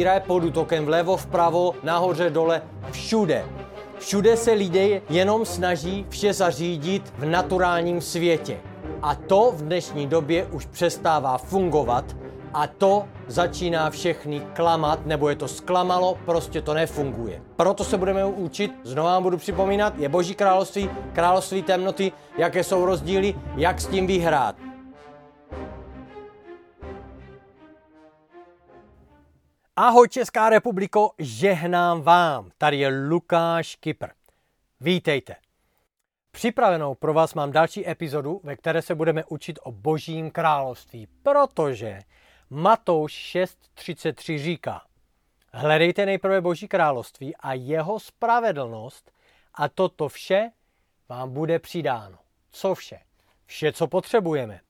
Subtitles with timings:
[0.00, 3.44] víra je pod útokem vlevo, vpravo, nahoře, dole, všude.
[3.98, 8.60] Všude se lidé jenom snaží vše zařídit v naturálním světě.
[9.02, 12.16] A to v dnešní době už přestává fungovat
[12.52, 17.42] a to začíná všechny klamat, nebo je to zklamalo, prostě to nefunguje.
[17.56, 22.84] Proto se budeme učit, znovu vám budu připomínat, je Boží království, království temnoty, jaké jsou
[22.84, 24.69] rozdíly, jak s tím vyhrát.
[29.82, 32.50] Ahoj Česká republiko, žehnám vám.
[32.58, 34.06] Tady je Lukáš Kypr.
[34.80, 35.36] Vítejte.
[36.30, 42.00] Připravenou pro vás mám další epizodu, ve které se budeme učit o božím království, protože
[42.50, 43.36] Matouš
[43.76, 44.82] 6.33 říká,
[45.52, 49.12] hledejte nejprve boží království a jeho spravedlnost
[49.54, 50.50] a toto vše
[51.08, 52.18] vám bude přidáno.
[52.50, 53.00] Co vše?
[53.46, 54.60] Vše, co potřebujeme.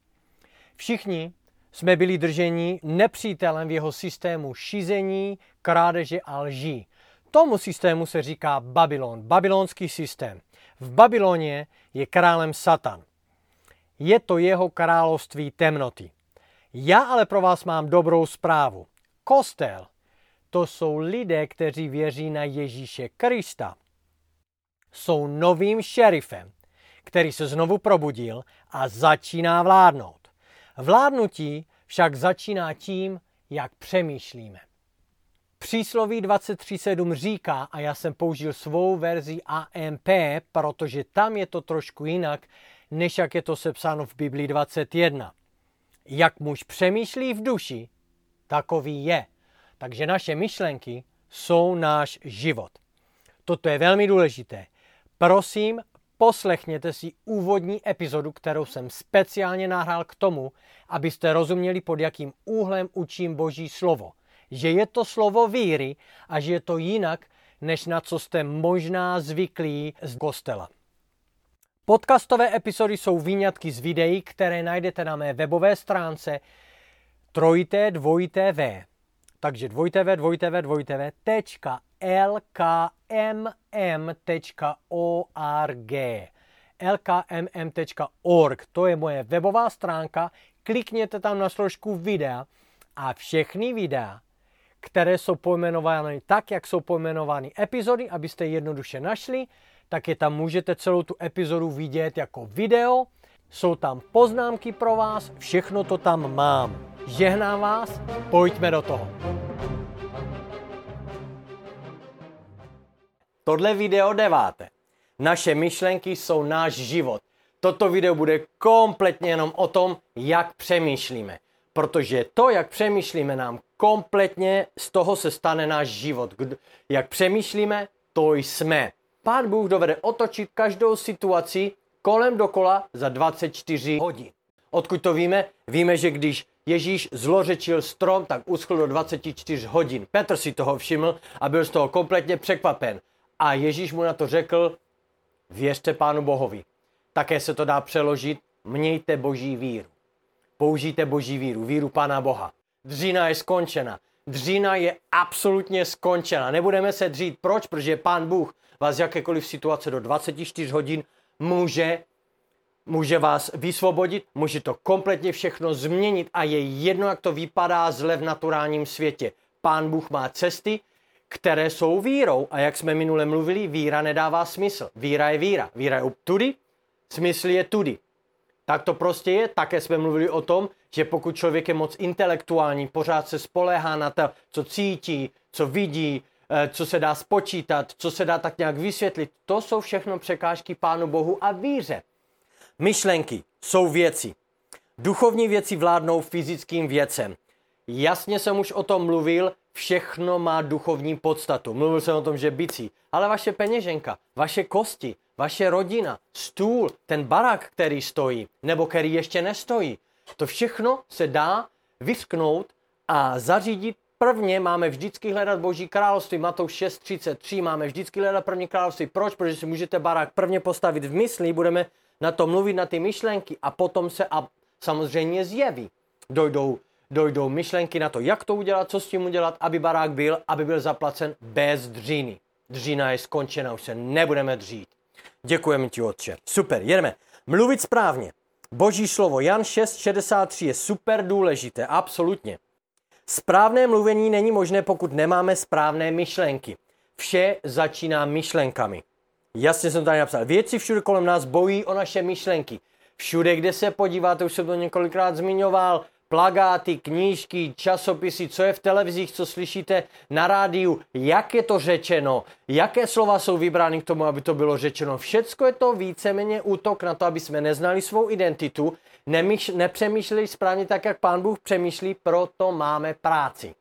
[0.76, 1.32] Všichni
[1.72, 6.86] jsme byli drženi nepřítelem v jeho systému šizení, krádeže a lží.
[7.30, 10.40] Tomu systému se říká Babylon, babylonský systém.
[10.80, 13.02] V Babyloně je králem Satan.
[13.98, 16.10] Je to jeho království temnoty.
[16.72, 18.86] Já ale pro vás mám dobrou zprávu.
[19.24, 19.86] Kostel,
[20.50, 23.74] to jsou lidé, kteří věří na Ježíše Krista.
[24.92, 26.52] Jsou novým šerifem,
[27.04, 30.19] který se znovu probudil a začíná vládnout.
[30.80, 34.60] Vládnutí však začíná tím, jak přemýšlíme.
[35.58, 40.08] Přísloví 23.7 říká, a já jsem použil svou verzi AMP,
[40.52, 42.46] protože tam je to trošku jinak,
[42.90, 45.32] než jak je to sepsáno v Biblii 21.
[46.06, 47.88] Jak muž přemýšlí v duši,
[48.46, 49.26] takový je.
[49.78, 52.70] Takže naše myšlenky jsou náš život.
[53.44, 54.66] Toto je velmi důležité.
[55.18, 55.80] Prosím,
[56.20, 60.52] poslechněte si úvodní epizodu, kterou jsem speciálně nahrál k tomu,
[60.88, 64.12] abyste rozuměli, pod jakým úhlem učím Boží slovo.
[64.50, 65.96] Že je to slovo víry
[66.28, 67.26] a že je to jinak,
[67.60, 70.68] než na co jste možná zvyklí z kostela.
[71.84, 76.40] Podcastové epizody jsou výňatky z videí, které najdete na mé webové stránce
[77.32, 78.84] trojité dvojité v.
[79.40, 83.60] Takže dvojité v, dvojité v, dvojité v, tečka lkmm.org
[86.92, 90.30] lkmm.org, to je moje webová stránka,
[90.62, 92.46] klikněte tam na složku videa
[92.96, 94.20] a všechny videa,
[94.80, 99.46] které jsou pojmenovány tak, jak jsou pojmenovány epizody, abyste je jednoduše našli,
[99.88, 103.04] tak je tam můžete celou tu epizodu vidět jako video,
[103.50, 106.94] jsou tam poznámky pro vás, všechno to tam mám.
[107.06, 108.00] Žehnám vás,
[108.30, 109.08] pojďme do toho.
[113.50, 114.68] Tohle video deváté.
[115.18, 117.20] Naše myšlenky jsou náš život.
[117.60, 121.38] Toto video bude kompletně jenom o tom, jak přemýšlíme.
[121.72, 126.34] Protože to, jak přemýšlíme, nám kompletně z toho se stane náš život.
[126.88, 128.92] Jak přemýšlíme, to jsme.
[129.22, 131.72] Pán Bůh dovede otočit každou situaci
[132.02, 134.30] kolem dokola za 24 hodin.
[134.70, 135.44] Odkud to víme?
[135.68, 140.06] Víme, že když Ježíš zlořečil strom, tak uschl do 24 hodin.
[140.10, 143.00] Petr si toho všiml a byl z toho kompletně překvapen.
[143.40, 144.76] A Ježíš mu na to řekl,
[145.50, 146.64] věřte Pánu Bohovi.
[147.12, 149.88] Také se to dá přeložit, mějte boží víru.
[150.56, 152.52] Použijte boží víru, víru Pána Boha.
[152.84, 153.98] Dřína je skončena.
[154.26, 156.50] Dřína je absolutně skončena.
[156.50, 157.38] Nebudeme se dřít.
[157.40, 157.66] Proč?
[157.66, 161.04] Protože Pán Bůh vás jakékoliv situace do 24 hodin
[161.38, 162.04] může,
[162.86, 168.16] může vás vysvobodit, může to kompletně všechno změnit a je jedno, jak to vypadá zle
[168.16, 169.32] v naturálním světě.
[169.60, 170.80] Pán Bůh má cesty,
[171.30, 172.48] které jsou vírou.
[172.50, 174.90] A jak jsme minule mluvili, víra nedává smysl.
[174.96, 175.70] Víra je víra.
[175.74, 176.54] Víra je tudy,
[177.12, 177.98] smysl je tudy.
[178.64, 179.48] Tak to prostě je.
[179.48, 184.10] Také jsme mluvili o tom, že pokud člověk je moc intelektuální, pořád se spoléhá na
[184.10, 188.76] to, co cítí, co vidí, eh, co se dá spočítat, co se dá tak nějak
[188.76, 192.02] vysvětlit, to jsou všechno překážky Pánu Bohu a víře.
[192.78, 194.34] Myšlenky jsou věci.
[194.98, 197.36] Duchovní věci vládnou fyzickým věcem.
[197.88, 201.74] Jasně jsem už o tom mluvil, všechno má duchovní podstatu.
[201.74, 207.24] Mluvil jsem o tom, že bicí, ale vaše peněženka, vaše kosti, vaše rodina, stůl, ten
[207.24, 209.98] barák, který stojí, nebo který ještě nestojí,
[210.36, 211.68] to všechno se dá
[212.00, 212.66] vysknout
[213.08, 219.06] a zařídit Prvně máme vždycky hledat Boží království, Matouš 6.33, máme vždycky hledat první království.
[219.06, 219.34] Proč?
[219.34, 221.86] Protože si můžete barák prvně postavit v mysli, budeme
[222.20, 224.48] na to mluvit, na ty myšlenky a potom se a
[224.80, 225.90] samozřejmě zjeví.
[226.30, 226.78] Dojdou
[227.10, 230.64] dojdou myšlenky na to, jak to udělat, co s tím udělat, aby barák byl, aby
[230.64, 232.40] byl zaplacen bez dříny.
[232.70, 234.88] Dřína je skončena, už se nebudeme dřít.
[235.42, 236.36] Děkujeme ti, Otče.
[236.48, 237.14] Super, jedeme.
[237.46, 238.32] Mluvit správně.
[238.72, 242.58] Boží slovo Jan 6.63 je super důležité, absolutně.
[243.26, 246.76] Správné mluvení není možné, pokud nemáme správné myšlenky.
[247.16, 249.02] Vše začíná myšlenkami.
[249.56, 250.44] Jasně jsem tady napsal.
[250.44, 252.80] Věci všude kolem nás bojí o naše myšlenky.
[253.16, 258.78] Všude, kde se podíváte, už jsem to několikrát zmiňoval, plagáty, knížky, časopisy, co je v
[258.78, 264.24] televizích, co slyšíte na rádiu, jak je to řečeno, jaké slova jsou vybrány k tomu,
[264.24, 265.18] aby to bylo řečeno.
[265.18, 268.96] Všecko je to víceméně útok na to, aby jsme neznali svou identitu,
[269.26, 273.74] nemyš, nepřemýšleli správně tak, jak Pán Bůh přemýšlí, proto máme práci.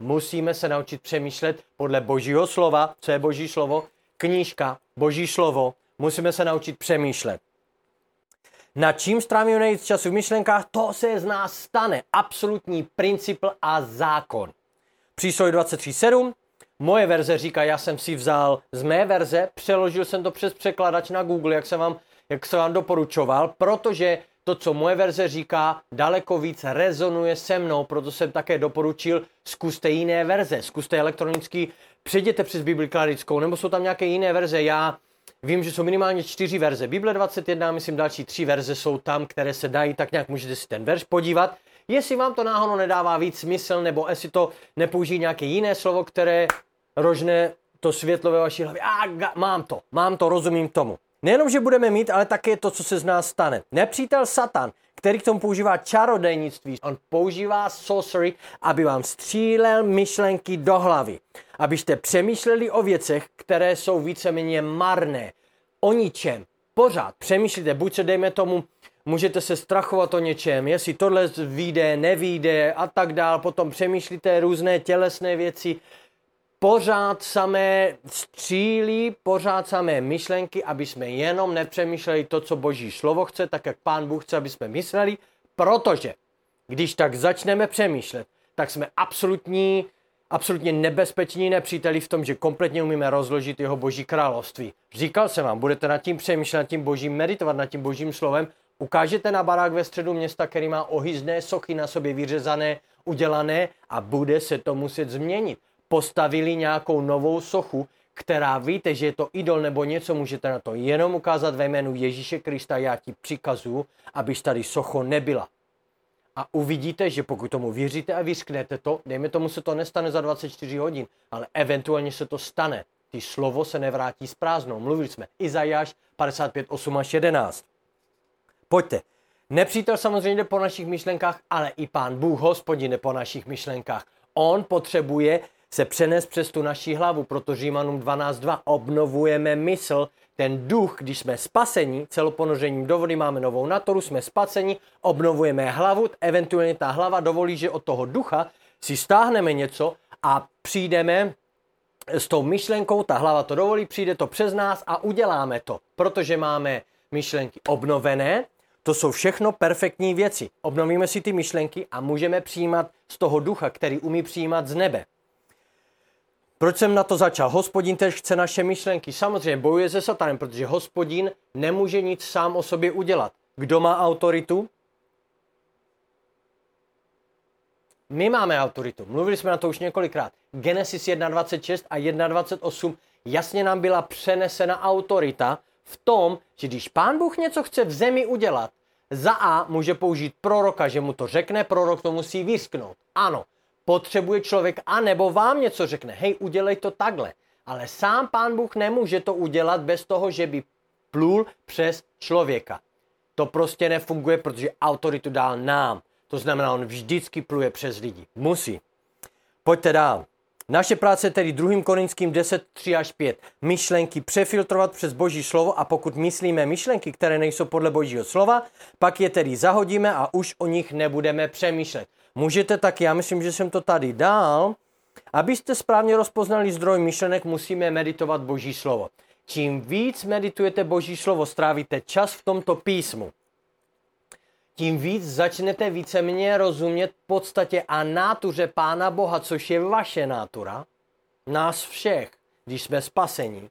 [0.00, 3.84] Musíme se naučit přemýšlet podle Božího slova, co je Boží slovo,
[4.16, 7.40] knížka, Boží slovo, musíme se naučit přemýšlet.
[8.78, 12.02] Na čím strávíme nejvíc času v myšlenkách, to se z nás stane.
[12.12, 14.50] Absolutní princip a zákon.
[15.14, 16.32] Přísloj 23.7.
[16.78, 21.10] Moje verze říká, já jsem si vzal z mé verze, přeložil jsem to přes překladač
[21.10, 21.96] na Google, jak jsem vám,
[22.28, 27.84] jak jsem vám doporučoval, protože to, co moje verze říká, daleko víc rezonuje se mnou,
[27.84, 31.68] proto jsem také doporučil, zkuste jiné verze, zkuste elektronicky,
[32.02, 34.62] přejděte přes Bibli kladickou, nebo jsou tam nějaké jiné verze.
[34.62, 34.98] Já
[35.42, 36.86] Vím, že jsou minimálně čtyři verze.
[36.86, 40.68] Bible 21, myslím další tři verze jsou tam, které se dají, tak nějak můžete si
[40.68, 41.56] ten verš podívat.
[41.88, 46.48] Jestli vám to náhodou nedává víc smysl, nebo jestli to nepoužijí nějaké jiné slovo, které
[46.96, 48.82] rožne to světlo ve vaší hlavě.
[48.82, 50.98] A mám to, mám to, rozumím tomu.
[51.22, 53.62] Nejenom, že budeme mít, ale také to, co se z nás stane.
[53.72, 60.78] Nepřítel Satan, který k tomu používá čarodejnictví, on používá sorcery, aby vám střílel myšlenky do
[60.78, 61.20] hlavy.
[61.58, 65.32] Abyste přemýšleli o věcech, které jsou víceméně marné.
[65.80, 66.44] O ničem.
[66.74, 68.64] Pořád přemýšlíte, buď se dejme tomu,
[69.06, 74.80] můžete se strachovat o něčem, jestli tohle vyjde, nevíde a tak dál, potom přemýšlíte různé
[74.80, 75.76] tělesné věci,
[76.58, 83.46] pořád samé střílí, pořád samé myšlenky, aby jsme jenom nepřemýšleli to, co Boží slovo chce,
[83.46, 85.18] tak jak Pán Bůh chce, aby jsme mysleli,
[85.56, 86.14] protože
[86.66, 89.84] když tak začneme přemýšlet, tak jsme absolutní,
[90.30, 94.72] absolutně nebezpeční nepříteli v tom, že kompletně umíme rozložit jeho Boží království.
[94.94, 98.48] Říkal jsem vám, budete nad tím přemýšlet, nad tím Božím meditovat, nad tím Božím slovem,
[98.78, 104.00] ukážete na barák ve středu města, který má ohyzné sochy na sobě vyřezané, udělané a
[104.00, 105.58] bude se to muset změnit
[105.88, 110.74] postavili nějakou novou sochu, která víte, že je to idol nebo něco, můžete na to
[110.74, 115.48] jenom ukázat ve jménu Ježíše Krista, já ti přikazuju, abyš tady socho nebyla.
[116.36, 120.20] A uvidíte, že pokud tomu věříte a vyřknete to, dejme tomu se to nestane za
[120.20, 122.84] 24 hodin, ale eventuálně se to stane.
[123.10, 124.80] Ty slovo se nevrátí s prázdnou.
[124.80, 127.64] Mluvili jsme Izajáš 55, 8 až 11.
[128.68, 129.00] Pojďte.
[129.50, 134.04] Nepřítel samozřejmě jde po našich myšlenkách, ale i pán Bůh hospodin jde po našich myšlenkách.
[134.34, 140.96] On potřebuje se přenes přes tu naši hlavu, protože Římanům 12.2 obnovujeme mysl, ten duch,
[141.00, 146.90] když jsme spaseni, celoponořením do vody máme novou naturu, jsme spaseni, obnovujeme hlavu, eventuálně ta
[146.90, 148.50] hlava dovolí, že od toho ducha
[148.80, 151.34] si stáhneme něco a přijdeme
[152.08, 156.36] s tou myšlenkou, ta hlava to dovolí, přijde to přes nás a uděláme to, protože
[156.36, 156.82] máme
[157.12, 158.44] myšlenky obnovené,
[158.82, 160.50] to jsou všechno perfektní věci.
[160.62, 165.04] Obnovíme si ty myšlenky a můžeme přijímat z toho ducha, který umí přijímat z nebe.
[166.58, 167.50] Proč jsem na to začal?
[167.50, 169.12] Hospodin tež chce naše myšlenky.
[169.12, 173.32] Samozřejmě bojuje se satanem, protože hospodin nemůže nic sám o sobě udělat.
[173.56, 174.68] Kdo má autoritu?
[178.08, 179.06] My máme autoritu.
[179.08, 180.32] Mluvili jsme na to už několikrát.
[180.52, 187.36] Genesis 1.26 a 1.28 jasně nám byla přenesena autorita v tom, že když pán Bůh
[187.36, 188.70] něco chce v zemi udělat,
[189.10, 192.96] za A může použít proroka, že mu to řekne, prorok to musí vysknout.
[193.14, 193.44] Ano,
[193.88, 197.32] potřebuje člověk, a nebo vám něco řekne, hej, udělej to takhle.
[197.66, 200.62] Ale sám pán Bůh nemůže to udělat bez toho, že by
[201.10, 202.80] plul přes člověka.
[203.34, 206.02] To prostě nefunguje, protože autoritu dal nám.
[206.28, 208.26] To znamená, on vždycky pluje přes lidi.
[208.34, 208.80] Musí.
[209.64, 210.24] Pojďte dál.
[210.68, 211.82] Naše práce tedy 2.
[211.82, 213.38] Korinským 10, 3 až 5.
[213.62, 218.62] Myšlenky přefiltrovat přes Boží slovo a pokud myslíme myšlenky, které nejsou podle Božího slova,
[218.98, 222.08] pak je tedy zahodíme a už o nich nebudeme přemýšlet.
[222.34, 224.74] Můžete tak, já myslím, že jsem to tady dal.
[225.32, 229.08] Abyste správně rozpoznali zdroj myšlenek, musíme meditovat Boží slovo.
[229.46, 233.32] Čím víc meditujete Boží slovo, strávíte čas v tomto písmu,
[234.78, 240.84] tím víc začnete víceméně rozumět podstatě a nátuře Pána Boha, což je vaše nátura,
[241.46, 242.30] nás všech,
[242.64, 243.70] když jsme spasení.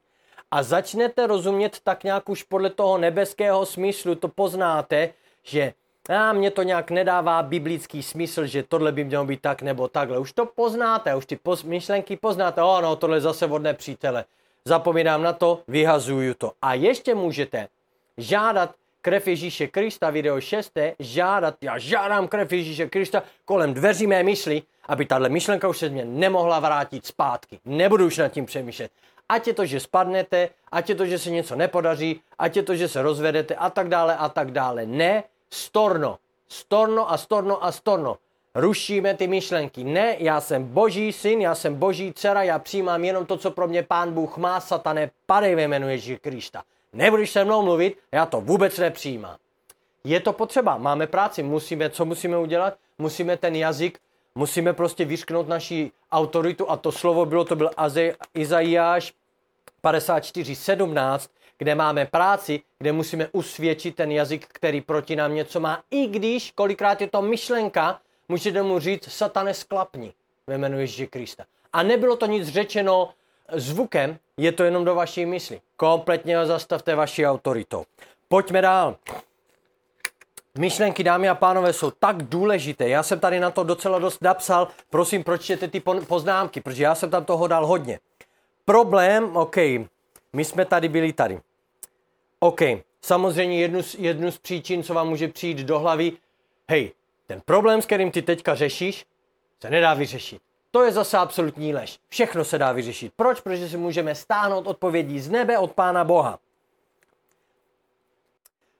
[0.50, 5.12] A začnete rozumět tak nějak už podle toho nebeského smyslu, to poznáte,
[5.42, 5.72] že
[6.08, 10.18] a mě to nějak nedává biblický smysl, že tohle by mělo být tak nebo takhle.
[10.18, 14.24] Už to poznáte, už ty poz, myšlenky poznáte, o no, tohle zase vodné přítele.
[14.64, 16.52] Zapomínám na to, vyhazuju to.
[16.62, 17.68] A ještě můžete
[18.16, 24.22] žádat krev Ježíše Krista, video 6, žádat, já žádám krev Ježíše Krista kolem dveří mé
[24.22, 27.58] mysli, aby tahle myšlenka už se mě nemohla vrátit zpátky.
[27.64, 28.90] Nebudu už nad tím přemýšlet.
[29.28, 32.74] Ať je to, že spadnete, ať je to, že se něco nepodaří, ať je to,
[32.74, 34.86] že se rozvedete a tak dále a tak dále.
[34.86, 36.18] Ne, storno.
[36.48, 38.18] Storno a storno a storno.
[38.54, 39.84] Rušíme ty myšlenky.
[39.84, 43.68] Ne, já jsem boží syn, já jsem boží dcera, já přijímám jenom to, co pro
[43.68, 46.62] mě pán Bůh má, satane, padej ve jménu Ježíše Krista.
[46.92, 49.36] Nebudeš se mnou mluvit, já to vůbec nepřijímám.
[50.04, 52.74] Je to potřeba, máme práci, musíme, co musíme udělat?
[52.98, 53.98] Musíme ten jazyk,
[54.34, 57.70] musíme prostě vyšknout naši autoritu a to slovo bylo, to byl
[58.34, 59.14] Izajáš
[59.84, 61.28] 54.17,
[61.58, 66.52] kde máme práci, kde musíme usvědčit ten jazyk, který proti nám něco má, i když
[66.52, 70.12] kolikrát je to myšlenka, můžete mu říct, satane sklapni
[70.46, 71.44] ve jménu Ježíše Krista.
[71.72, 73.10] A nebylo to nic řečeno
[73.52, 75.60] zvukem, je to jenom do vaší mysli.
[75.76, 77.84] Kompletně zastavte vaší autoritou.
[78.28, 78.96] Pojďme dál.
[80.58, 82.88] Myšlenky, dámy a pánové, jsou tak důležité.
[82.88, 84.68] Já jsem tady na to docela dost napsal.
[84.90, 88.00] Prosím, pročtěte ty poznámky, protože já jsem tam toho dal hodně.
[88.64, 89.56] Problém, OK,
[90.32, 91.40] my jsme tady byli tady.
[92.40, 92.60] OK,
[93.02, 96.12] samozřejmě jednu z, jednu z příčin, co vám může přijít do hlavy,
[96.68, 96.92] hej,
[97.26, 99.06] ten problém, s kterým ty teďka řešíš,
[99.60, 100.42] se nedá vyřešit.
[100.70, 101.98] To je zase absolutní lež.
[102.08, 103.12] Všechno se dá vyřešit.
[103.16, 103.40] Proč?
[103.40, 106.38] Protože si můžeme stáhnout odpovědí z nebe od Pána Boha.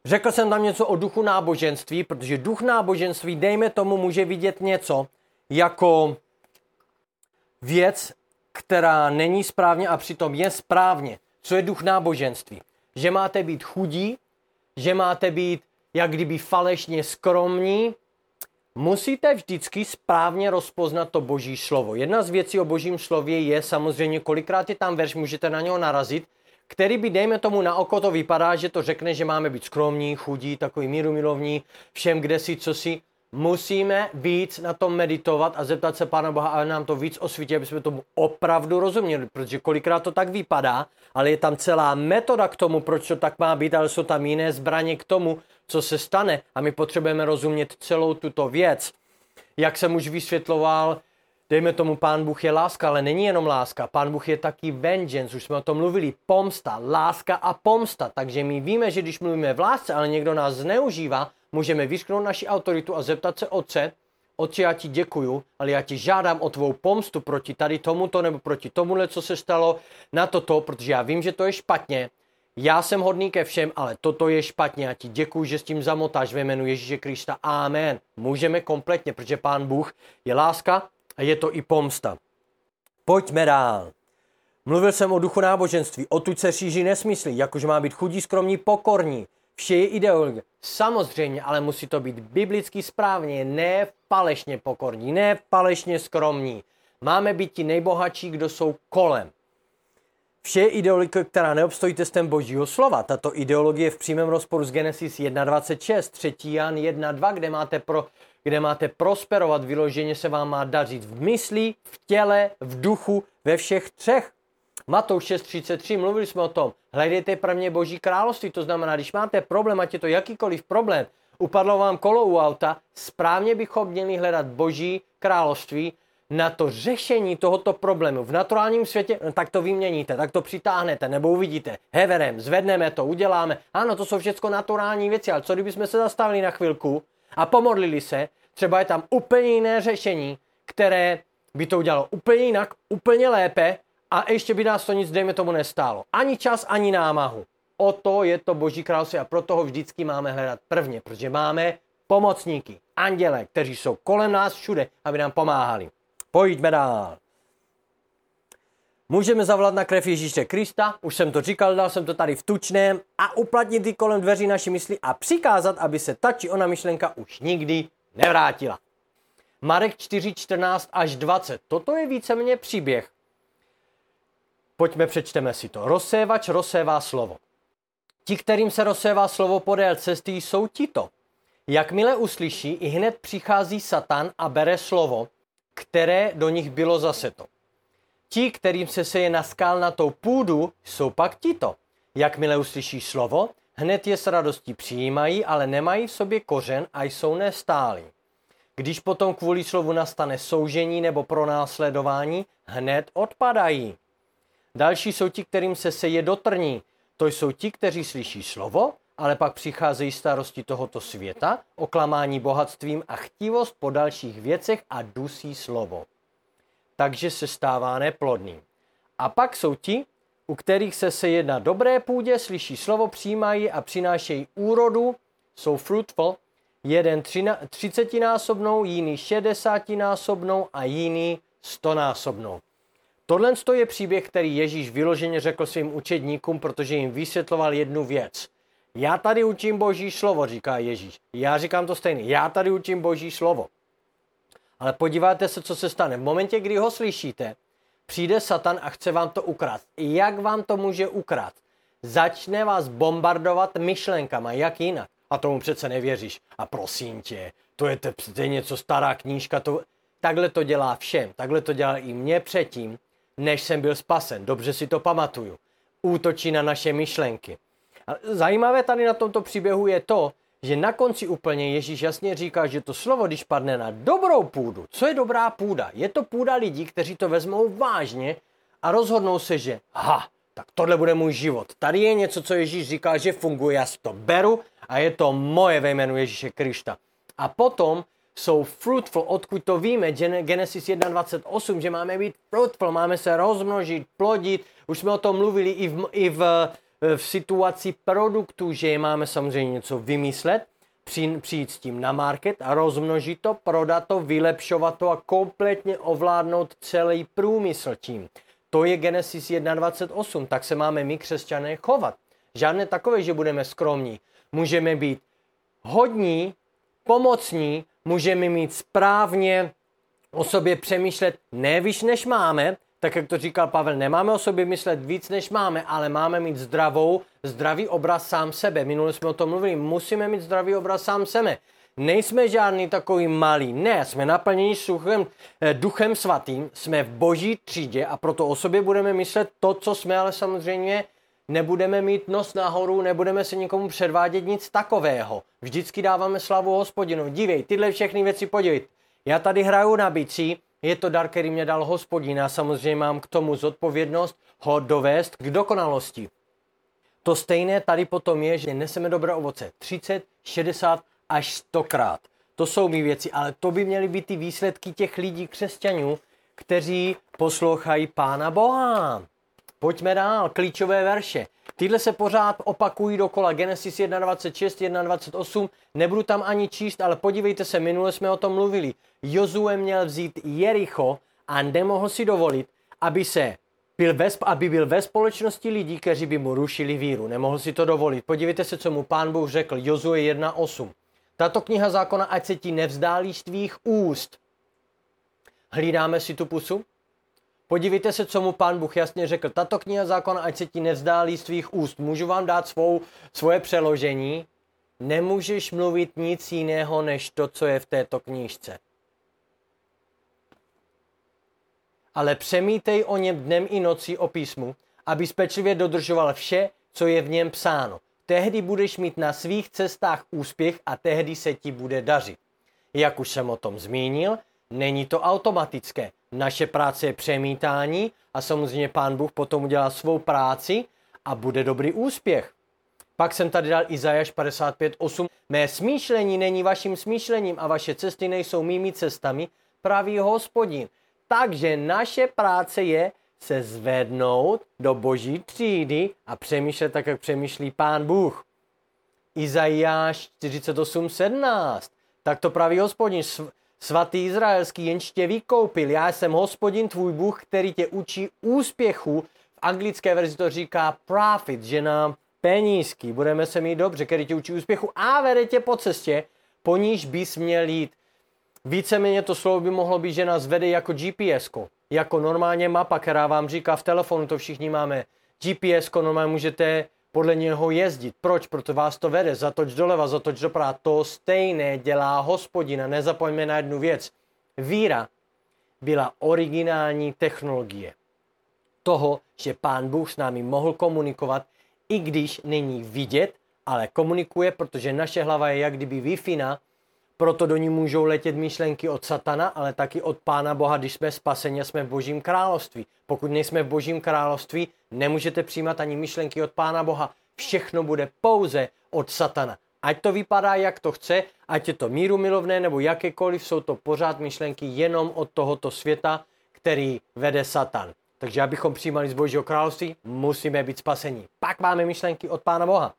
[0.04, 5.06] Řekl jsem tam něco o duchu náboženství, protože duch náboženství, dejme tomu, může vidět něco
[5.50, 6.16] jako
[7.62, 8.12] věc,
[8.52, 11.18] která není správně a přitom je správně.
[11.42, 12.60] Co je duch náboženství?
[12.98, 14.18] Že máte být chudí,
[14.76, 15.62] že máte být
[15.94, 17.94] jak kdyby falešně skromní,
[18.74, 21.94] Musíte vždycky správně rozpoznat to boží slovo.
[21.94, 25.78] Jedna z věcí o božím slově je samozřejmě, kolikrát je tam verš, můžete na něho
[25.78, 26.24] narazit,
[26.66, 30.16] který by, dejme tomu, na oko to vypadá, že to řekne, že máme být skromní,
[30.16, 31.62] chudí, takový míru milovní,
[31.92, 33.02] všem kde si, co si.
[33.32, 37.56] Musíme víc na tom meditovat a zeptat se Pána Boha, aby nám to víc osvítí,
[37.56, 42.48] aby jsme tomu opravdu rozuměli, protože kolikrát to tak vypadá, ale je tam celá metoda
[42.48, 45.82] k tomu, proč to tak má být, ale jsou tam jiné zbraně k tomu, co
[45.82, 48.92] se stane a my potřebujeme rozumět celou tuto věc.
[49.56, 51.00] Jak jsem už vysvětloval,
[51.50, 53.86] dejme tomu, pán Bůh je láska, ale není jenom láska.
[53.86, 58.10] Pán Bůh je taky vengeance, už jsme o tom mluvili, pomsta, láska a pomsta.
[58.14, 62.46] Takže my víme, že když mluvíme v lásce, ale někdo nás zneužívá, můžeme vyšknout naši
[62.46, 63.92] autoritu a zeptat se Otce,
[64.36, 68.38] Otče, já ti děkuju, ale já ti žádám o tvou pomstu proti tady tomuto nebo
[68.38, 69.78] proti tomuhle, co se stalo
[70.12, 72.10] na toto, protože já vím, že to je špatně
[72.60, 75.82] já jsem hodný ke všem, ale toto je špatně a ti děkuji, že s tím
[75.82, 77.36] zamotáš ve jménu Ježíše Krista.
[77.42, 78.00] Amen.
[78.16, 79.92] Můžeme kompletně, protože Pán Bůh
[80.24, 82.16] je láska a je to i pomsta.
[83.04, 83.92] Pojďme dál.
[84.66, 89.26] Mluvil jsem o duchu náboženství, odtud se šíří nesmysly, jakože má být chudí, skromní, pokorní.
[89.58, 90.42] Vše je ideologie.
[90.62, 96.64] Samozřejmě, ale musí to být biblicky správně, ne falešně pokorní, ne falešně skromní.
[97.00, 99.30] Máme být ti nejbohatší, kdo jsou kolem.
[100.42, 103.02] Vše je ideologie, která neobstojí testem božího slova.
[103.02, 106.34] Tato ideologie je v přímém rozporu s Genesis 1.26, 3.
[106.44, 108.06] Jan 1.2, kde máte, pro,
[108.42, 113.56] kde máte prosperovat, vyloženě se vám má dařit v mysli, v těle, v duchu, ve
[113.56, 114.32] všech třech.
[114.86, 119.80] Matouš 6.33, mluvili jsme o tom, hledejte prvně boží království, to znamená, když máte problém,
[119.80, 121.06] ať je to jakýkoliv problém,
[121.38, 125.92] upadlo vám kolo u auta, správně bychom měli hledat boží království,
[126.30, 131.08] na to řešení tohoto problému v naturálním světě, no, tak to vyměníte, tak to přitáhnete,
[131.08, 133.58] nebo uvidíte, heverem, zvedneme to, uděláme.
[133.74, 137.02] Ano, to jsou všechno naturální věci, ale co kdybychom se zastavili na chvilku
[137.36, 141.18] a pomodlili se, třeba je tam úplně jiné řešení, které
[141.54, 143.78] by to udělalo úplně jinak, úplně lépe
[144.10, 146.04] a ještě by nás to nic, dejme tomu, nestálo.
[146.12, 147.46] Ani čas, ani námahu.
[147.76, 151.78] O to je to Boží království a proto ho vždycky máme hledat prvně, protože máme
[152.06, 155.90] pomocníky, anděle, kteří jsou kolem nás všude, aby nám pomáhali.
[156.30, 157.18] Pojďme dál.
[159.08, 162.42] Můžeme zavolat na krev Ježíše Krista, už jsem to říkal, dal jsem to tady v
[162.42, 166.66] tučném, a uplatnit ty kolem dveří naší mysli a přikázat, aby se ta či ona
[166.66, 168.78] myšlenka už nikdy nevrátila.
[169.62, 171.60] Marek 4, 14 až 20.
[171.68, 173.10] Toto je víceméně příběh.
[174.80, 175.88] Pojďme, přečteme si to.
[175.88, 177.36] Rozsévač rozsévá slovo.
[178.24, 181.08] Ti, kterým se rozsévá slovo podél cesty, jsou tito.
[181.66, 185.28] Jakmile uslyší, i hned přichází Satan a bere slovo,
[185.74, 187.46] které do nich bylo zaseto.
[188.28, 191.74] Ti, kterým se seje na skalnatou půdu, jsou pak tito.
[192.14, 197.34] Jakmile uslyší slovo, hned je s radostí přijímají, ale nemají v sobě kořen a jsou
[197.34, 198.04] nestálí.
[198.76, 203.96] Když potom kvůli slovu nastane soužení nebo pronásledování, hned odpadají.
[204.78, 206.82] Další jsou ti, kterým se seje do trní.
[207.16, 213.16] To jsou ti, kteří slyší slovo ale pak přicházejí starosti tohoto světa, oklamání bohatstvím a
[213.16, 216.04] chtivost po dalších věcech a dusí slovo.
[216.96, 218.62] Takže se stává neplodným.
[219.18, 220.04] A pak jsou ti,
[220.46, 225.16] u kterých se seje na dobré půdě, slyší slovo, přijímají a přinášejí úrodu,
[225.54, 226.36] jsou fruitful,
[226.84, 227.22] jeden
[227.70, 232.60] třicetinásobnou, jiný šedesátinásobnou a jiný stonásobnou.
[233.30, 238.48] Tohle je příběh, který Ježíš vyloženě řekl svým učedníkům, protože jim vysvětloval jednu věc.
[238.94, 241.18] Já tady učím Boží slovo, říká Ježíš.
[241.32, 242.22] Já říkám to stejně.
[242.22, 243.66] Já tady učím Boží slovo.
[244.80, 246.16] Ale podívejte se, co se stane.
[246.16, 247.56] V momentě, kdy ho slyšíte,
[248.06, 249.86] přijde Satan a chce vám to ukrást.
[249.96, 251.56] Jak vám to může ukrást?
[252.02, 255.08] Začne vás bombardovat myšlenkama, jak jinak.
[255.30, 256.40] A tomu přece nevěříš.
[256.58, 257.96] A prosím tě, to je,
[258.34, 259.60] to je něco stará knížka.
[259.60, 259.80] To...
[260.20, 261.32] Takhle to dělá všem.
[261.36, 262.98] Takhle to dělá i mě předtím,
[263.38, 264.46] než jsem byl spasen.
[264.46, 265.58] Dobře si to pamatuju.
[266.02, 267.58] Útočí na naše myšlenky.
[268.06, 272.66] A zajímavé tady na tomto příběhu je to, že na konci úplně Ježíš jasně říká,
[272.66, 275.90] že to slovo, když padne na dobrou půdu, co je dobrá půda?
[275.94, 278.36] Je to půda lidí, kteří to vezmou vážně
[278.82, 281.66] a rozhodnou se, že ha, tak tohle bude můj život.
[281.78, 285.32] Tady je něco, co Ježíš říká, že funguje, já si to beru a je to
[285.32, 286.96] moje ve jménu Ježíše Krišta.
[287.38, 288.04] A potom
[288.38, 294.64] jsou fruitful, odkud to víme, Genesis 1.28, že máme být fruitful, máme se rozmnožit, plodit,
[294.86, 296.68] už jsme o tom mluvili i v, i v
[297.00, 300.66] Eh, v situaci produktu, že máme samozřejmě něco vymyslet,
[301.40, 306.74] přijít s tím na market a rozmnožit to, prodat to, vylepšovat to a kompletně ovládnout
[306.80, 308.28] celý průmysl tím.
[308.70, 312.14] To je Genesis 1.28, tak se máme my křesťané chovat.
[312.54, 314.20] Žádné takové, že budeme skromní.
[314.52, 315.20] Můžeme být
[315.82, 316.54] hodní,
[317.04, 319.70] pomocní, můžeme mít správně
[320.32, 324.64] o sobě přemýšlet ne víš, než máme, tak jak to říkal Pavel, nemáme o sobě
[324.64, 328.84] myslet víc, než máme, ale máme mít zdravou, zdravý obraz sám sebe.
[328.84, 331.58] Minule jsme o tom mluvili, musíme mít zdravý obraz sám sebe.
[331.96, 335.26] Nejsme žádný takový malý, ne, jsme naplněni suchem,
[335.60, 339.94] eh, duchem svatým, jsme v boží třídě a proto o sobě budeme myslet to, co
[339.94, 341.04] jsme, ale samozřejmě
[341.48, 345.42] nebudeme mít nos nahoru, nebudeme se nikomu předvádět nic takového.
[345.62, 347.28] Vždycky dáváme slavu hospodinu.
[347.28, 348.86] Dívej, tyhle všechny věci podívej.
[349.24, 353.20] Já tady hraju na bicí, je to dar, který mě dal hospodin a samozřejmě mám
[353.20, 356.28] k tomu zodpovědnost ho dovést k dokonalosti.
[357.22, 362.20] To stejné tady potom je, že neseme dobré ovoce 30, 60 až 100 krát.
[362.54, 366.18] To jsou mi věci, ale to by měly být ty výsledky těch lidí, křesťanů,
[366.54, 369.22] kteří poslouchají Pána Boha.
[369.78, 371.46] Pojďme dál, klíčové verše.
[371.76, 373.52] Tyhle se pořád opakují dokola.
[373.52, 375.68] Genesis 1.26, 1.28.
[375.94, 378.94] Nebudu tam ani číst, ale podívejte se, minule jsme o tom mluvili.
[379.22, 382.68] Jozue měl vzít Jericho a nemohl si dovolit,
[383.00, 383.56] aby se
[383.98, 387.28] byl ve, aby byl ve společnosti lidí, kteří by mu rušili víru.
[387.28, 388.24] Nemohl si to dovolit.
[388.24, 389.76] Podívejte se, co mu pán Bůh řekl.
[389.78, 390.90] Jozue 1.8.
[391.36, 394.38] Tato kniha zákona, ať se ti nevzdálí z tvých úst.
[395.72, 396.84] Hlídáme si tu pusu?
[397.68, 399.50] Podívejte se, co mu pán Bůh jasně řekl.
[399.50, 401.98] Tato kniha zákona, ať se ti nevzdálí z tvých úst.
[401.98, 403.00] Můžu vám dát svou,
[403.32, 404.46] svoje přeložení.
[405.00, 408.78] Nemůžeš mluvit nic jiného, než to, co je v této knížce.
[412.14, 414.76] Ale přemítej o něm dnem i nocí o písmu,
[415.06, 418.00] aby pečlivě dodržoval vše, co je v něm psáno.
[418.26, 422.38] Tehdy budeš mít na svých cestách úspěch a tehdy se ti bude dařit.
[422.94, 424.38] Jak už jsem o tom zmínil,
[424.70, 426.12] není to automatické.
[426.32, 430.84] Naše práce je přemítání a samozřejmě pán Bůh potom udělá svou práci
[431.24, 432.52] a bude dobrý úspěch.
[433.16, 435.28] Pak jsem tady dal Izajáš 55.8.
[435.48, 439.48] Mé smýšlení není vaším smýšlením a vaše cesty nejsou mými cestami,
[439.82, 440.88] pravý hospodin.
[441.28, 448.06] Takže naše práce je se zvednout do boží třídy a přemýšlet tak, jak přemýšlí pán
[448.06, 448.44] Bůh.
[449.34, 451.90] Izajáš 48.17.
[452.22, 453.22] Tak to praví hospodin.
[453.80, 455.90] Svatý izraelský jenž tě vykoupil.
[455.90, 459.20] Já jsem hospodin tvůj Bůh, který tě učí úspěchu.
[459.54, 464.34] V anglické verzi to říká profit, že nám penízky, budeme se mít dobře, který tě
[464.34, 466.24] učí úspěchu a vede tě po cestě,
[466.62, 467.92] po níž bys měl jít.
[468.64, 471.50] Víceméně to slovo by mohlo být, že nás vede jako GPS,
[471.90, 475.04] jako normálně mapa, která vám říká v telefonu, to všichni máme.
[475.42, 478.14] GPS, normálně můžete podle něho jezdit.
[478.20, 478.46] Proč?
[478.46, 479.34] Proto vás to vede.
[479.34, 480.72] Zatoč doleva, zatoč doprava.
[480.72, 482.86] To stejné dělá hospodina.
[482.86, 484.10] Nezapomeňme na jednu věc.
[484.56, 485.08] Víra
[485.80, 487.94] byla originální technologie
[488.82, 491.46] toho, že pán Bůh s námi mohl komunikovat,
[491.88, 493.34] i když není vidět,
[493.66, 496.16] ale komunikuje, protože naše hlava je jak kdyby wi
[497.18, 501.12] proto do ní můžou letět myšlenky od satana, ale taky od Pána Boha, když jsme
[501.12, 502.86] spaseni a jsme v Božím království.
[503.06, 507.10] Pokud nejsme v Božím království, nemůžete přijímat ani myšlenky od Pána Boha.
[507.36, 509.58] všechno bude pouze od satana.
[509.82, 513.74] Ať to vypadá, jak to chce, ať je to míru milovné nebo jakékoliv, jsou to
[513.74, 517.92] pořád myšlenky jenom od tohoto světa, který vede Satan.
[518.18, 521.26] Takže abychom přijímali z Božího království, musíme být spasení.
[521.40, 522.94] Pak máme myšlenky od Pána Boha.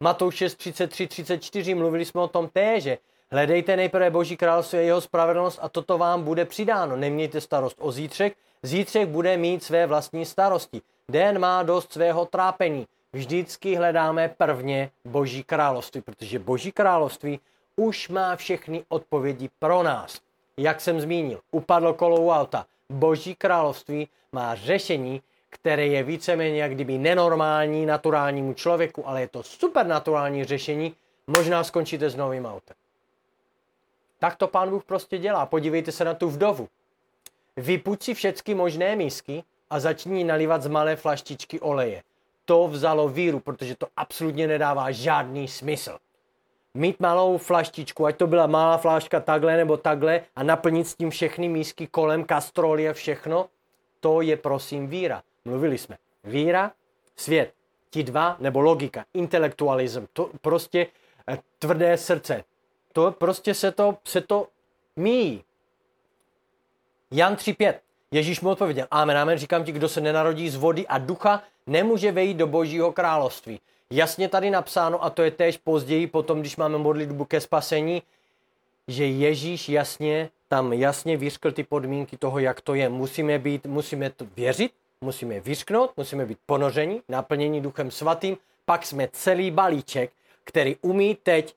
[0.00, 2.98] Matouš 6, 33, 34, mluvili jsme o tom téže.
[3.32, 6.96] Hledejte nejprve Boží království a jeho spravedlnost a toto vám bude přidáno.
[6.96, 10.82] Nemějte starost o zítřek, zítřek bude mít své vlastní starosti.
[11.10, 12.86] Den má dost svého trápení.
[13.12, 17.40] Vždycky hledáme prvně Boží království, protože Boží království
[17.76, 20.20] už má všechny odpovědi pro nás.
[20.56, 22.66] Jak jsem zmínil, upadlo kolo u auta.
[22.90, 29.42] Boží království má řešení, které je víceméně jak kdyby nenormální naturálnímu člověku, ale je to
[29.42, 30.94] supernaturální řešení,
[31.26, 32.76] možná skončíte s novým autem.
[34.24, 35.46] Tak to pán Bůh prostě dělá.
[35.46, 36.68] Podívejte se na tu vdovu.
[37.56, 42.02] Vypuď si všechny možné misky a začni nalivat z malé flaštičky oleje.
[42.44, 45.98] To vzalo víru, protože to absolutně nedává žádný smysl.
[46.74, 51.10] Mít malou flaštičku, ať to byla malá fláška takhle nebo takhle a naplnit s tím
[51.10, 53.46] všechny mísky kolem, kastroly a všechno,
[54.00, 55.22] to je prosím víra.
[55.44, 55.98] Mluvili jsme.
[56.24, 56.72] Víra,
[57.16, 57.52] svět.
[57.90, 60.86] Ti dva, nebo logika, intelektualism, to prostě
[61.28, 62.44] eh, tvrdé srdce.
[62.94, 64.48] To prostě se to, se to
[64.96, 65.44] míjí.
[67.10, 67.74] Jan 3.5.
[68.10, 72.12] Ježíš mu odpověděl, amen, amen, říkám ti, kdo se nenarodí z vody a ducha, nemůže
[72.12, 73.60] vejít do božího království.
[73.90, 78.02] Jasně tady napsáno, a to je též později, potom, když máme modlitbu ke spasení,
[78.88, 82.88] že Ježíš jasně, tam jasně vyřkl ty podmínky toho, jak to je.
[82.88, 89.08] Musíme být, musíme to věřit, musíme vyřknout, musíme být ponoření, naplnění duchem svatým, pak jsme
[89.12, 90.10] celý balíček,
[90.44, 91.54] který umí teď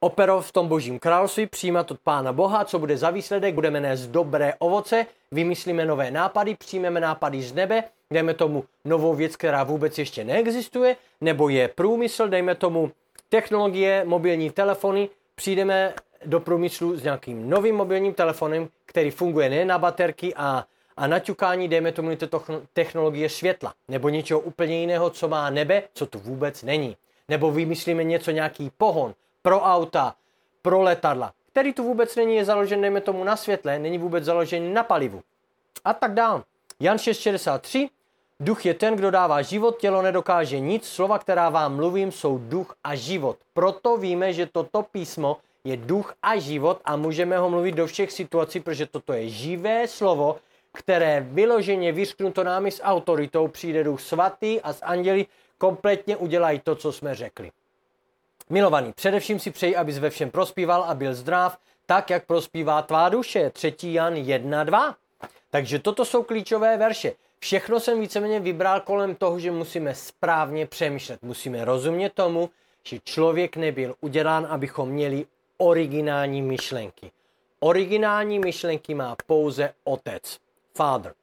[0.00, 4.06] operovat v tom božím království, přijímat od Pána Boha, co bude za výsledek, budeme nést
[4.06, 9.98] dobré ovoce, vymyslíme nové nápady, přijmeme nápady z nebe, dejme tomu novou věc, která vůbec
[9.98, 12.92] ještě neexistuje, nebo je průmysl, dejme tomu
[13.28, 19.78] technologie, mobilní telefony, přijdeme do průmyslu s nějakým novým mobilním telefonem, který funguje nejen na
[19.78, 20.64] baterky a,
[20.96, 25.82] a na ťukání, dejme tomu to technologie světla, nebo něčeho úplně jiného, co má nebe,
[25.94, 26.96] co tu vůbec není.
[27.28, 29.14] Nebo vymyslíme něco, nějaký pohon
[29.46, 30.14] pro auta,
[30.62, 34.74] pro letadla, který tu vůbec není, je založen, dejme tomu, na světle, není vůbec založen
[34.74, 35.22] na palivu.
[35.84, 36.42] A tak dál.
[36.80, 37.88] Jan 6,63
[38.40, 42.74] Duch je ten, kdo dává život, tělo nedokáže nic, slova, která vám mluvím, jsou duch
[42.84, 43.38] a život.
[43.54, 48.12] Proto víme, že toto písmo je duch a život a můžeme ho mluvit do všech
[48.12, 50.36] situací, protože toto je živé slovo,
[50.72, 55.26] které vyloženě vyřknuto námi s autoritou, přijde duch svatý a s anděli
[55.58, 57.50] kompletně udělají to, co jsme řekli.
[58.50, 63.08] Milovaný, především si přeji, abys ve všem prospíval a byl zdrav, tak, jak prospívá tvá
[63.08, 63.50] duše.
[63.50, 63.74] 3.
[63.82, 64.94] Jan 1.2.
[65.50, 67.12] Takže toto jsou klíčové verše.
[67.38, 71.22] Všechno jsem víceméně vybral kolem toho, že musíme správně přemýšlet.
[71.22, 72.50] Musíme rozumět tomu,
[72.82, 75.26] že člověk nebyl udělán, abychom měli
[75.58, 77.10] originální myšlenky.
[77.60, 80.38] Originální myšlenky má pouze otec,
[80.74, 81.14] father.